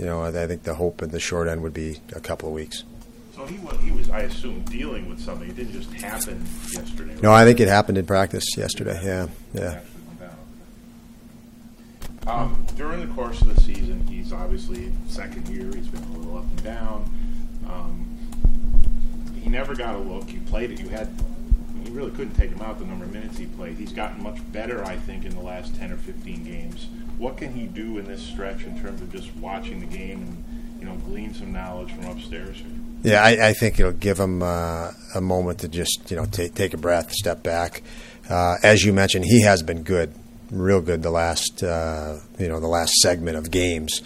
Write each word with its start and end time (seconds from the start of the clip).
you 0.00 0.06
know, 0.06 0.22
I 0.22 0.46
think 0.46 0.62
the 0.62 0.74
hope 0.74 1.02
in 1.02 1.10
the 1.10 1.20
short 1.20 1.46
end 1.46 1.62
would 1.62 1.74
be 1.74 2.00
a 2.14 2.20
couple 2.20 2.48
of 2.48 2.54
weeks. 2.54 2.84
So 3.36 3.44
he 3.44 3.58
was, 3.58 3.78
he 3.80 3.90
was, 3.90 4.08
I 4.08 4.20
assume, 4.20 4.62
dealing 4.62 5.10
with 5.10 5.20
something. 5.20 5.48
It 5.48 5.56
didn't 5.56 5.74
just 5.74 5.92
happen 5.92 6.42
yesterday. 6.72 7.18
No, 7.22 7.32
I 7.32 7.44
think 7.44 7.60
it 7.60 7.68
happened 7.68 7.98
in 7.98 8.06
practice 8.06 8.56
yesterday. 8.56 8.98
Yeah, 9.04 9.28
yeah. 9.52 9.80
Um, 12.26 12.66
during 12.76 13.06
the 13.06 13.14
course 13.14 13.42
of 13.42 13.54
the 13.54 13.60
season, 13.60 14.06
he's 14.06 14.32
obviously 14.32 14.90
second 15.06 15.48
year. 15.48 15.70
He's 15.74 15.88
been 15.88 16.02
a 16.02 16.18
little 16.18 16.38
up 16.38 16.44
and 16.44 16.64
down. 16.64 17.10
Um, 17.68 18.16
he 19.42 19.50
never 19.50 19.74
got 19.74 19.96
a 19.96 19.98
look. 19.98 20.32
You 20.32 20.40
played 20.42 20.70
it. 20.70 20.80
You 20.80 20.88
had. 20.88 21.08
Really 21.90 22.10
couldn't 22.12 22.34
take 22.34 22.50
him 22.50 22.60
out 22.62 22.78
the 22.78 22.84
number 22.84 23.04
of 23.04 23.12
minutes 23.12 23.36
he 23.36 23.46
played. 23.46 23.76
He's 23.76 23.92
gotten 23.92 24.22
much 24.22 24.38
better, 24.52 24.84
I 24.84 24.96
think, 24.96 25.24
in 25.24 25.34
the 25.34 25.40
last 25.40 25.74
ten 25.74 25.90
or 25.90 25.96
fifteen 25.96 26.44
games. 26.44 26.88
What 27.18 27.36
can 27.36 27.52
he 27.52 27.66
do 27.66 27.98
in 27.98 28.04
this 28.04 28.22
stretch 28.22 28.64
in 28.64 28.80
terms 28.80 29.02
of 29.02 29.12
just 29.12 29.34
watching 29.36 29.80
the 29.80 29.86
game 29.86 30.22
and 30.22 30.78
you 30.80 30.86
know 30.86 30.94
glean 31.06 31.34
some 31.34 31.52
knowledge 31.52 31.92
from 31.92 32.06
upstairs? 32.06 32.62
Yeah, 33.02 33.22
I, 33.22 33.48
I 33.48 33.52
think 33.54 33.80
it'll 33.80 33.92
give 33.92 34.20
him 34.20 34.42
uh, 34.42 34.92
a 35.14 35.20
moment 35.20 35.60
to 35.60 35.68
just 35.68 36.10
you 36.10 36.16
know 36.16 36.26
take 36.26 36.54
take 36.54 36.74
a 36.74 36.78
breath, 36.78 37.12
step 37.12 37.42
back. 37.42 37.82
Uh, 38.28 38.56
as 38.62 38.84
you 38.84 38.92
mentioned, 38.92 39.24
he 39.24 39.42
has 39.42 39.62
been 39.62 39.82
good, 39.82 40.14
real 40.50 40.80
good 40.80 41.02
the 41.02 41.10
last 41.10 41.62
uh, 41.62 42.18
you 42.38 42.48
know 42.48 42.60
the 42.60 42.68
last 42.68 42.94
segment 42.96 43.36
of 43.36 43.50
games. 43.50 44.00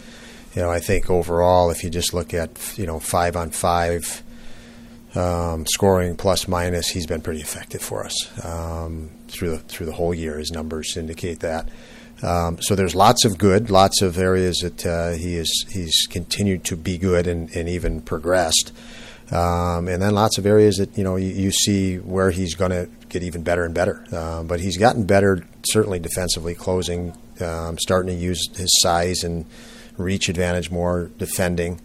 You 0.55 0.63
know, 0.63 0.71
I 0.71 0.79
think 0.79 1.11
overall, 1.11 1.71
if 1.71 1.85
you 1.85 1.91
just 1.91 2.15
look 2.15 2.33
at 2.33 2.79
you 2.79 2.87
know 2.87 2.99
five 2.99 3.37
on 3.37 3.51
five 3.51 4.23
um, 5.15 5.67
scoring 5.67 6.17
plus 6.17 6.49
minus, 6.49 6.89
he's 6.89 7.07
been 7.07 7.21
pretty 7.21 7.41
effective 7.41 7.81
for 7.81 8.05
us 8.05 8.45
um, 8.45 9.11
through 9.29 9.51
the 9.51 9.59
through 9.59 9.87
the 9.87 9.93
whole 9.93 10.15
year. 10.15 10.39
His 10.39 10.51
numbers 10.51 10.97
indicate 10.97 11.41
that. 11.41 11.69
Um, 12.23 12.61
so 12.61 12.75
there's 12.75 12.95
lots 12.95 13.25
of 13.25 13.39
good, 13.39 13.71
lots 13.71 14.01
of 14.01 14.19
areas 14.19 14.59
that 14.59 14.87
uh, 14.87 15.13
he 15.13 15.37
is 15.37 15.67
he's 15.71 16.07
continued 16.09 16.65
to 16.65 16.77
be 16.77 16.97
good 16.99 17.27
and, 17.27 17.55
and 17.55 17.69
even 17.69 18.01
progressed, 18.01 18.73
um, 19.31 19.89
and 19.89 20.01
then 20.03 20.15
lots 20.15 20.39
of 20.39 20.47
areas 20.47 20.77
that 20.77 20.97
you 20.97 21.05
know 21.05 21.17
you, 21.17 21.29
you 21.29 21.51
see 21.51 21.97
where 21.99 22.31
he's 22.31 22.55
going 22.55 22.71
to 22.71 22.89
get 23.09 23.23
even 23.23 23.43
better 23.43 23.65
and 23.65 23.75
better. 23.75 24.05
Um, 24.13 24.47
but 24.47 24.61
he's 24.61 24.79
gotten 24.79 25.05
better, 25.05 25.45
certainly 25.67 25.99
defensively, 25.99 26.55
closing, 26.55 27.17
um, 27.41 27.79
starting 27.79 28.17
to 28.17 28.21
use 28.21 28.49
his 28.57 28.71
size 28.81 29.23
and 29.23 29.45
reach 29.97 30.29
advantage 30.29 30.71
more, 30.71 31.11
defending. 31.19 31.81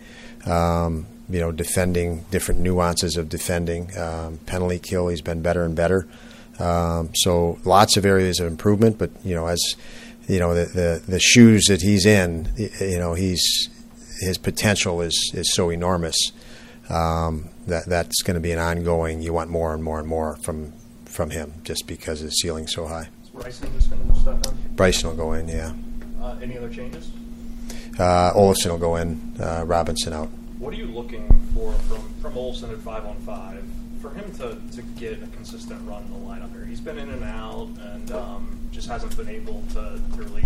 Um, 0.45 1.06
you 1.29 1.40
know, 1.40 1.51
defending 1.51 2.25
different 2.31 2.62
nuances 2.62 3.17
of 3.17 3.29
defending, 3.29 3.95
um, 3.97 4.40
penalty 4.45 4.79
kill. 4.79 5.07
He's 5.07 5.22
been 5.22 5.41
better 5.41 5.63
and 5.63 5.75
better. 5.75 6.07
so 6.57 7.59
lots 7.63 7.97
of 7.97 8.06
areas 8.06 8.40
of 8.40 8.47
improvement, 8.47 8.97
but 8.97 9.12
you 9.23 9.35
know 9.35 9.47
as 9.47 9.75
you 10.28 10.39
know 10.39 10.53
the, 10.53 10.66
the, 10.66 11.03
the 11.07 11.19
shoes 11.19 11.66
that 11.66 11.81
he's 11.81 12.06
in, 12.06 12.50
you 12.57 13.00
know 13.00 13.13
he's 13.13 13.69
his 14.19 14.38
potential 14.38 15.01
is 15.01 15.31
is 15.34 15.53
so 15.53 15.69
enormous 15.69 16.31
um, 16.89 17.50
that 17.68 17.85
that's 17.85 18.22
going 18.22 18.35
to 18.35 18.41
be 18.41 18.51
an 18.51 18.59
ongoing. 18.59 19.22
You 19.22 19.34
want 19.34 19.50
more 19.50 19.73
and 19.73 19.84
more 19.84 20.00
and 20.00 20.07
more 20.07 20.38
from 20.38 20.73
from 21.06 21.29
him 21.29 21.53
just 21.63 21.88
because 21.88 22.19
his 22.19 22.39
ceiling's 22.41 22.73
so 22.73 22.88
high. 22.88 23.09
Is 23.23 23.29
Bryson 23.29 23.73
just 23.73 23.89
going 23.89 24.07
to 24.07 24.19
step 24.19 24.47
in? 24.47 24.75
Bryson 24.75 25.09
will 25.09 25.16
go 25.16 25.34
in, 25.34 25.47
yeah. 25.47 25.73
Uh, 26.22 26.35
any 26.41 26.57
other 26.57 26.69
changes? 26.69 27.12
Uh, 27.97 28.31
Olofsson 28.34 28.72
will 28.72 28.78
go 28.78 28.95
in. 28.95 29.35
Uh, 29.39 29.63
Robinson 29.66 30.13
out. 30.13 30.29
What 30.59 30.73
are 30.73 30.77
you 30.77 30.87
looking 30.87 31.25
for 31.55 31.71
from 31.71 32.01
from 32.21 32.33
Olofsson 32.33 32.71
at 32.71 32.79
five 32.79 33.05
on 33.05 33.15
five 33.21 33.63
for 34.01 34.11
him 34.11 34.29
to, 34.33 34.57
to 34.75 34.81
get 34.97 35.23
a 35.23 35.27
consistent 35.27 35.79
run 35.87 36.03
in 36.03 36.11
the 36.11 36.29
lineup 36.29 36.51
here? 36.51 36.65
He's 36.65 36.81
been 36.81 36.97
in 36.97 37.09
and 37.09 37.23
out 37.23 37.69
and 37.93 38.11
um, 38.11 38.59
just 38.71 38.89
hasn't 38.89 39.15
been 39.15 39.29
able 39.29 39.63
to, 39.69 40.01
to 40.15 40.23
really 40.23 40.43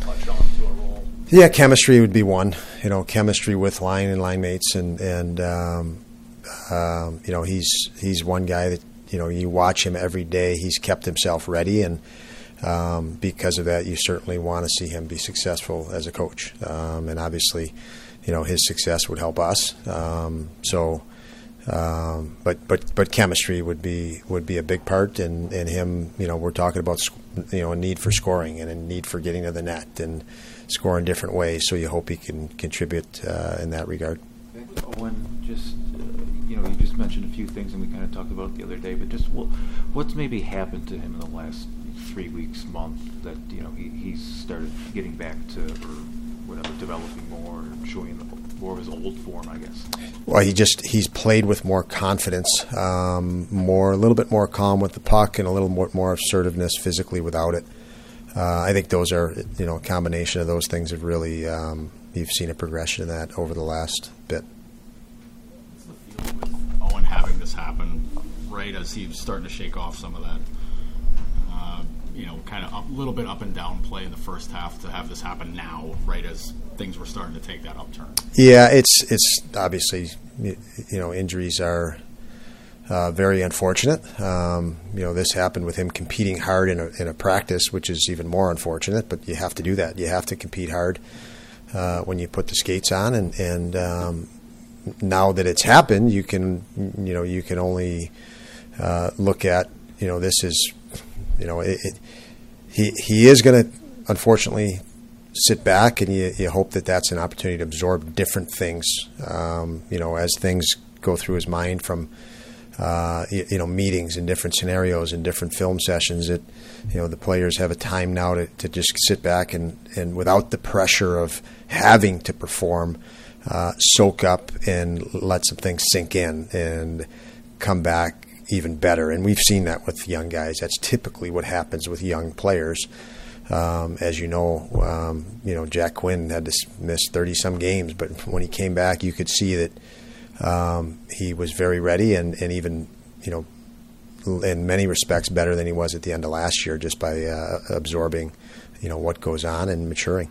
touch 0.00 0.28
on 0.28 0.38
to 0.38 0.66
a 0.66 0.72
role. 0.72 1.04
Yeah, 1.28 1.48
chemistry 1.48 2.00
would 2.00 2.12
be 2.12 2.22
one. 2.22 2.56
You 2.82 2.88
know, 2.88 3.04
chemistry 3.04 3.54
with 3.54 3.82
line 3.82 4.08
and 4.08 4.20
line 4.22 4.40
mates, 4.40 4.74
and 4.74 4.98
and 4.98 5.40
um, 5.40 5.98
um, 6.70 7.20
you 7.26 7.32
know 7.32 7.42
he's 7.42 7.90
he's 8.00 8.24
one 8.24 8.46
guy 8.46 8.70
that 8.70 8.82
you 9.10 9.18
know 9.18 9.28
you 9.28 9.50
watch 9.50 9.86
him 9.86 9.94
every 9.94 10.24
day. 10.24 10.56
He's 10.56 10.78
kept 10.78 11.04
himself 11.04 11.48
ready, 11.48 11.82
and 11.82 12.00
um, 12.62 13.12
because 13.20 13.58
of 13.58 13.66
that, 13.66 13.84
you 13.84 13.96
certainly 13.96 14.38
want 14.38 14.64
to 14.64 14.70
see 14.70 14.88
him 14.88 15.06
be 15.06 15.18
successful 15.18 15.90
as 15.92 16.06
a 16.06 16.12
coach. 16.12 16.54
Um, 16.66 17.10
and 17.10 17.20
obviously, 17.20 17.74
you 18.24 18.32
know 18.32 18.44
his 18.44 18.66
success 18.66 19.08
would 19.08 19.18
help 19.18 19.38
us. 19.38 19.74
Um, 19.86 20.50
so. 20.62 21.02
Um, 21.70 22.38
but 22.42 22.66
but 22.66 22.94
but 22.94 23.12
chemistry 23.12 23.60
would 23.60 23.82
be 23.82 24.22
would 24.30 24.46
be 24.46 24.56
a 24.56 24.62
big 24.62 24.86
part, 24.86 25.18
and, 25.18 25.52
and 25.52 25.68
him, 25.68 26.10
you 26.18 26.26
know, 26.26 26.34
we're 26.34 26.52
talking 26.52 26.80
about 26.80 27.00
you 27.52 27.60
know 27.60 27.72
a 27.72 27.76
need 27.76 27.98
for 27.98 28.10
scoring 28.10 28.58
and 28.60 28.70
a 28.70 28.74
need 28.74 29.06
for 29.06 29.20
getting 29.20 29.42
to 29.42 29.52
the 29.52 29.60
net 29.60 30.00
and 30.00 30.24
score 30.68 30.98
in 30.98 31.04
different 31.04 31.34
ways. 31.34 31.64
So 31.66 31.76
you 31.76 31.88
hope 31.88 32.08
he 32.08 32.16
can 32.16 32.48
contribute 32.48 33.22
uh, 33.26 33.58
in 33.60 33.70
that 33.70 33.86
regard. 33.88 34.20
Owen, 34.96 35.42
just 35.46 35.74
uh, 35.94 36.24
you 36.48 36.56
know, 36.56 36.66
you 36.66 36.74
just 36.76 36.96
mentioned 36.96 37.24
a 37.24 37.34
few 37.34 37.46
things, 37.46 37.72
and 37.74 37.82
we 37.82 37.92
kind 37.92 38.04
of 38.04 38.12
talked 38.12 38.30
about 38.30 38.56
the 38.56 38.64
other 38.64 38.76
day. 38.76 38.94
But 38.94 39.08
just 39.08 39.28
what, 39.28 39.46
what's 39.92 40.14
maybe 40.14 40.40
happened 40.40 40.88
to 40.88 40.98
him 40.98 41.14
in 41.14 41.20
the 41.20 41.26
last 41.26 41.68
three 42.08 42.28
weeks, 42.28 42.64
month 42.64 43.22
that 43.22 43.36
you 43.50 43.62
know 43.62 43.70
he, 43.70 43.88
he's 43.88 44.22
started 44.22 44.70
getting 44.94 45.12
back 45.12 45.36
to 45.48 45.64
or 45.64 45.96
whatever, 46.50 46.76
developing 46.78 47.30
more, 47.30 47.64
showing 47.86 48.18
more 48.60 48.72
of 48.72 48.78
his 48.78 48.88
old 48.88 49.16
form, 49.20 49.48
I 49.48 49.56
guess. 49.56 49.88
Well, 50.26 50.44
he 50.44 50.52
just 50.52 50.86
he's 50.86 51.08
played 51.08 51.46
with 51.46 51.64
more 51.64 51.82
confidence, 51.82 52.66
um, 52.76 53.48
more 53.50 53.92
a 53.92 53.96
little 53.96 54.14
bit 54.14 54.30
more 54.30 54.46
calm 54.46 54.80
with 54.80 54.92
the 54.92 55.00
puck, 55.00 55.38
and 55.38 55.48
a 55.48 55.50
little 55.50 55.68
more 55.68 55.90
more 55.94 56.12
assertiveness 56.12 56.76
physically 56.78 57.20
without 57.20 57.54
it. 57.54 57.64
Uh, 58.36 58.60
I 58.60 58.72
think 58.72 58.88
those 58.88 59.12
are 59.12 59.34
you 59.58 59.66
know 59.66 59.76
a 59.76 59.80
combination 59.80 60.40
of 60.40 60.46
those 60.46 60.66
things 60.66 60.90
have 60.90 61.02
really 61.02 61.48
um, 61.48 61.90
you've 62.14 62.30
seen 62.30 62.50
a 62.50 62.54
progression 62.54 63.02
in 63.02 63.08
that 63.08 63.36
over 63.38 63.54
the 63.54 63.62
last 63.62 64.10
bit. 64.28 64.44
What's 65.72 65.84
the 65.84 65.92
feel 65.94 66.34
with 66.40 66.82
Owen 66.82 67.04
having 67.04 67.38
this 67.38 67.54
happen 67.54 68.08
right 68.48 68.74
as 68.74 68.92
he's 68.92 69.18
starting 69.18 69.44
to 69.44 69.52
shake 69.52 69.76
off 69.76 69.96
some 69.96 70.14
of 70.14 70.22
that? 70.22 70.40
You 72.20 72.26
know, 72.26 72.38
kind 72.44 72.64
of 72.64 72.72
a 72.72 72.92
little 72.92 73.14
bit 73.14 73.26
up 73.26 73.40
and 73.40 73.54
down 73.54 73.82
play 73.82 74.04
in 74.04 74.10
the 74.10 74.16
first 74.16 74.50
half 74.50 74.78
to 74.82 74.90
have 74.90 75.08
this 75.08 75.22
happen 75.22 75.54
now, 75.54 75.94
right 76.04 76.24
as 76.24 76.52
things 76.76 76.98
were 76.98 77.06
starting 77.06 77.34
to 77.34 77.40
take 77.40 77.62
that 77.62 77.76
upturn. 77.76 78.12
Yeah, 78.34 78.68
it's 78.70 79.10
it's 79.10 79.40
obviously 79.56 80.10
you 80.38 80.56
know 80.92 81.14
injuries 81.14 81.60
are 81.60 81.96
uh, 82.90 83.10
very 83.12 83.40
unfortunate. 83.40 84.02
Um, 84.20 84.76
you 84.92 85.00
know, 85.00 85.14
this 85.14 85.32
happened 85.32 85.64
with 85.64 85.76
him 85.76 85.90
competing 85.90 86.38
hard 86.38 86.68
in 86.68 86.80
a, 86.80 86.90
in 86.98 87.08
a 87.08 87.14
practice, 87.14 87.72
which 87.72 87.88
is 87.88 88.08
even 88.10 88.26
more 88.26 88.50
unfortunate. 88.50 89.08
But 89.08 89.26
you 89.26 89.36
have 89.36 89.54
to 89.54 89.62
do 89.62 89.76
that. 89.76 89.98
You 89.98 90.08
have 90.08 90.26
to 90.26 90.36
compete 90.36 90.70
hard 90.70 90.98
uh, 91.72 92.02
when 92.02 92.18
you 92.18 92.28
put 92.28 92.48
the 92.48 92.54
skates 92.54 92.92
on, 92.92 93.14
and 93.14 93.38
and 93.38 93.76
um, 93.76 94.28
now 95.00 95.32
that 95.32 95.46
it's 95.46 95.62
happened, 95.62 96.12
you 96.12 96.22
can 96.22 96.64
you 96.76 97.14
know 97.14 97.22
you 97.22 97.42
can 97.42 97.58
only 97.58 98.10
uh, 98.78 99.10
look 99.16 99.44
at 99.44 99.70
you 99.98 100.06
know 100.06 100.18
this 100.18 100.42
is 100.42 100.72
you 101.40 101.46
know 101.46 101.60
it, 101.60 101.78
it, 101.82 101.98
he 102.70 102.92
he 102.96 103.26
is 103.26 103.42
going 103.42 103.64
to 103.64 103.78
unfortunately 104.08 104.80
sit 105.32 105.62
back 105.64 106.00
and 106.00 106.12
you, 106.12 106.32
you 106.36 106.50
hope 106.50 106.72
that 106.72 106.84
that's 106.84 107.12
an 107.12 107.18
opportunity 107.18 107.58
to 107.58 107.64
absorb 107.64 108.14
different 108.14 108.50
things. 108.50 108.86
Um, 109.26 109.82
you 109.90 109.98
know, 109.98 110.16
as 110.16 110.32
things 110.38 110.66
go 111.00 111.16
through 111.16 111.36
his 111.36 111.46
mind 111.46 111.82
from 111.82 112.10
uh, 112.78 113.26
you, 113.30 113.46
you, 113.50 113.58
know 113.58 113.66
meetings 113.66 114.16
and 114.16 114.26
different 114.26 114.54
scenarios 114.56 115.12
and 115.12 115.22
different 115.22 115.54
film 115.54 115.78
sessions 115.78 116.28
that 116.28 116.42
you 116.90 117.00
know 117.00 117.08
the 117.08 117.16
players 117.16 117.58
have 117.58 117.70
a 117.70 117.74
time 117.74 118.14
now 118.14 118.34
to, 118.34 118.46
to 118.46 118.68
just 118.68 118.92
sit 119.06 119.22
back 119.22 119.52
and, 119.52 119.76
and 119.96 120.16
without 120.16 120.50
the 120.50 120.58
pressure 120.58 121.18
of 121.18 121.42
having 121.66 122.20
to 122.20 122.32
perform 122.32 122.96
uh, 123.50 123.72
soak 123.78 124.24
up 124.24 124.50
and 124.66 125.12
let 125.14 125.44
some 125.46 125.56
things 125.56 125.84
sink 125.90 126.14
in 126.14 126.48
and 126.52 127.06
come 127.58 127.82
back 127.82 128.26
even 128.52 128.76
better 128.76 129.10
and 129.10 129.24
we've 129.24 129.38
seen 129.38 129.64
that 129.64 129.86
with 129.86 130.08
young 130.08 130.28
guys 130.28 130.56
that's 130.60 130.78
typically 130.78 131.30
what 131.30 131.44
happens 131.44 131.88
with 131.88 132.02
young 132.02 132.32
players 132.32 132.86
um, 133.50 133.98
as 134.00 134.20
you 134.20 134.28
know, 134.28 134.68
um, 134.80 135.40
you 135.44 135.56
know 135.56 135.66
Jack 135.66 135.94
Quinn 135.94 136.30
had 136.30 136.44
to 136.44 136.52
miss 136.78 137.08
thirty 137.10 137.34
some 137.34 137.58
games, 137.58 137.94
but 137.94 138.10
when 138.28 138.42
he 138.42 138.48
came 138.48 138.74
back, 138.74 139.02
you 139.02 139.12
could 139.12 139.28
see 139.28 139.56
that 139.56 139.72
um, 140.40 140.98
he 141.10 141.34
was 141.34 141.52
very 141.52 141.80
ready 141.80 142.14
and, 142.14 142.34
and 142.40 142.52
even, 142.52 142.88
you 143.22 143.30
know, 143.30 144.42
in 144.42 144.66
many 144.66 144.86
respects 144.86 145.28
better 145.28 145.54
than 145.54 145.66
he 145.66 145.72
was 145.72 145.94
at 145.94 146.02
the 146.02 146.12
end 146.12 146.24
of 146.24 146.30
last 146.30 146.64
year 146.64 146.78
just 146.78 146.98
by 146.98 147.24
uh, 147.24 147.58
absorbing, 147.70 148.32
you 148.80 148.88
know, 148.88 148.98
what 148.98 149.20
goes 149.20 149.44
on 149.44 149.68
and 149.68 149.88
maturing. 149.88 150.30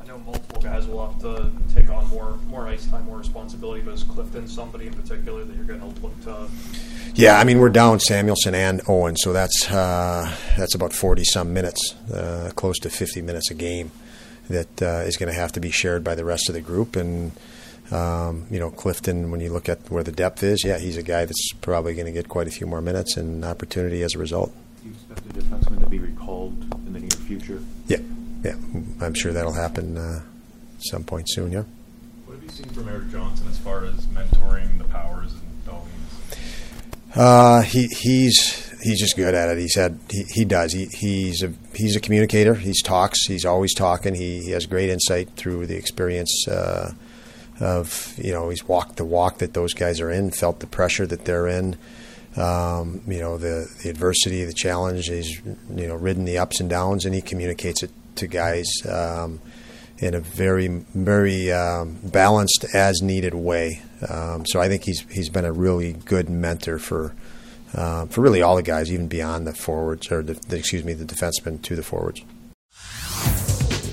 I 0.00 0.06
know 0.06 0.18
multiple 0.18 0.60
guys 0.60 0.86
will 0.86 1.06
have 1.06 1.20
to 1.22 1.50
take 1.74 1.90
on 1.90 2.08
more 2.08 2.36
more 2.48 2.66
ice 2.66 2.86
time, 2.86 3.04
more 3.04 3.18
responsibility, 3.18 3.82
but 3.82 3.94
is 3.94 4.02
Clifton 4.02 4.48
somebody 4.48 4.86
in 4.86 4.94
particular 4.94 5.44
that 5.44 5.54
you're 5.54 5.64
going 5.64 5.80
to 5.80 6.00
look 6.00 6.20
to? 6.24 6.48
Yeah, 7.14 7.38
I 7.38 7.44
mean 7.44 7.58
we're 7.58 7.68
down 7.68 7.98
Samuelsson 7.98 8.54
and 8.54 8.80
Owen, 8.88 9.16
so 9.16 9.32
that's 9.32 9.70
uh, 9.70 10.32
that's 10.56 10.74
about 10.74 10.92
forty 10.92 11.24
some 11.24 11.52
minutes, 11.52 11.94
uh, 12.12 12.52
close 12.54 12.78
to 12.80 12.90
fifty 12.90 13.22
minutes 13.22 13.50
a 13.50 13.54
game, 13.54 13.90
that 14.48 14.82
uh, 14.82 15.02
is 15.06 15.16
going 15.16 15.32
to 15.32 15.38
have 15.38 15.52
to 15.52 15.60
be 15.60 15.70
shared 15.70 16.04
by 16.04 16.14
the 16.14 16.24
rest 16.24 16.48
of 16.48 16.54
the 16.54 16.60
group 16.60 16.96
and 16.96 17.32
um, 17.90 18.46
you 18.50 18.58
know, 18.58 18.70
Clifton, 18.70 19.30
when 19.30 19.40
you 19.40 19.50
look 19.50 19.68
at 19.68 19.90
where 19.90 20.02
the 20.02 20.12
depth 20.12 20.42
is, 20.42 20.62
yeah, 20.64 20.78
he's 20.78 20.96
a 20.96 21.02
guy 21.02 21.24
that's 21.24 21.52
probably 21.60 21.94
going 21.94 22.06
to 22.06 22.12
get 22.12 22.28
quite 22.28 22.46
a 22.46 22.50
few 22.50 22.66
more 22.66 22.80
minutes 22.80 23.16
and 23.16 23.44
opportunity 23.44 24.02
as 24.02 24.14
a 24.14 24.18
result. 24.18 24.52
Do 24.82 24.88
you 24.88 24.94
expect 24.94 25.26
the 25.26 25.40
defenseman 25.40 25.80
to 25.80 25.88
be 25.88 25.98
recalled 25.98 26.52
in 26.86 26.92
the 26.92 27.00
near 27.00 27.10
future? 27.10 27.62
Yeah, 27.86 27.98
yeah, 28.44 28.56
I'm 29.00 29.14
sure 29.14 29.32
that'll 29.32 29.54
happen 29.54 29.96
uh, 29.96 30.20
some 30.80 31.04
point 31.04 31.30
soon. 31.30 31.52
Yeah. 31.52 31.64
What 32.26 32.34
have 32.34 32.44
you 32.44 32.50
seen 32.50 32.66
from 32.66 32.88
Erik 32.88 33.10
Johnson 33.10 33.48
as 33.48 33.58
far 33.58 33.86
as 33.86 33.94
mentoring 34.06 34.78
the 34.78 34.84
Powers 34.84 35.32
and 35.32 35.64
Dahlins? 35.66 36.36
Uh, 37.18 37.62
he 37.62 37.88
he's 37.88 38.70
he's 38.80 39.00
just 39.00 39.16
good 39.16 39.34
at 39.34 39.48
it. 39.48 39.58
He's 39.58 39.74
had 39.74 39.98
he, 40.08 40.22
he 40.28 40.44
does. 40.44 40.72
He 40.72 40.86
he's 40.86 41.42
a 41.42 41.52
he's 41.74 41.96
a 41.96 42.00
communicator. 42.00 42.54
He's 42.54 42.80
talks. 42.80 43.26
He's 43.26 43.44
always 43.44 43.74
talking. 43.74 44.14
He, 44.14 44.40
he 44.40 44.52
has 44.52 44.66
great 44.66 44.88
insight 44.88 45.30
through 45.30 45.66
the 45.66 45.76
experience. 45.76 46.46
Uh, 46.46 46.92
of 47.60 48.14
you 48.16 48.32
know 48.32 48.50
he's 48.50 48.66
walked 48.68 48.98
the 48.98 49.04
walk 49.04 49.38
that 49.38 49.52
those 49.52 49.74
guys 49.74 50.00
are 50.00 50.12
in, 50.12 50.30
felt 50.30 50.60
the 50.60 50.66
pressure 50.68 51.08
that 51.08 51.24
they're 51.24 51.48
in. 51.48 51.76
Um, 52.36 53.02
you 53.08 53.18
know 53.18 53.36
the 53.36 53.66
the 53.82 53.90
adversity, 53.90 54.44
the 54.44 54.52
challenge. 54.52 55.06
He's 55.06 55.40
you 55.44 55.88
know 55.88 55.96
ridden 55.96 56.24
the 56.24 56.38
ups 56.38 56.60
and 56.60 56.70
downs, 56.70 57.04
and 57.04 57.16
he 57.16 57.20
communicates 57.20 57.82
it 57.82 57.90
to 58.14 58.28
guys 58.28 58.68
um, 58.88 59.40
in 59.98 60.14
a 60.14 60.20
very 60.20 60.68
very 60.68 61.52
um, 61.52 61.98
balanced, 62.02 62.64
as 62.74 63.02
needed 63.02 63.34
way. 63.34 63.82
Um, 64.08 64.46
so 64.46 64.60
I 64.60 64.68
think 64.68 64.84
he's 64.84 65.04
he's 65.10 65.28
been 65.28 65.44
a 65.44 65.52
really 65.52 65.92
good 65.92 66.28
mentor 66.28 66.78
for. 66.78 67.14
Uh, 67.74 68.06
for 68.06 68.22
really 68.22 68.40
all 68.40 68.56
the 68.56 68.62
guys, 68.62 68.90
even 68.90 69.08
beyond 69.08 69.46
the 69.46 69.52
forwards, 69.52 70.10
or 70.10 70.22
the, 70.22 70.32
the, 70.48 70.56
excuse 70.56 70.82
me, 70.84 70.94
the 70.94 71.04
defensemen 71.04 71.60
to 71.60 71.76
the 71.76 71.82
forwards. 71.82 72.24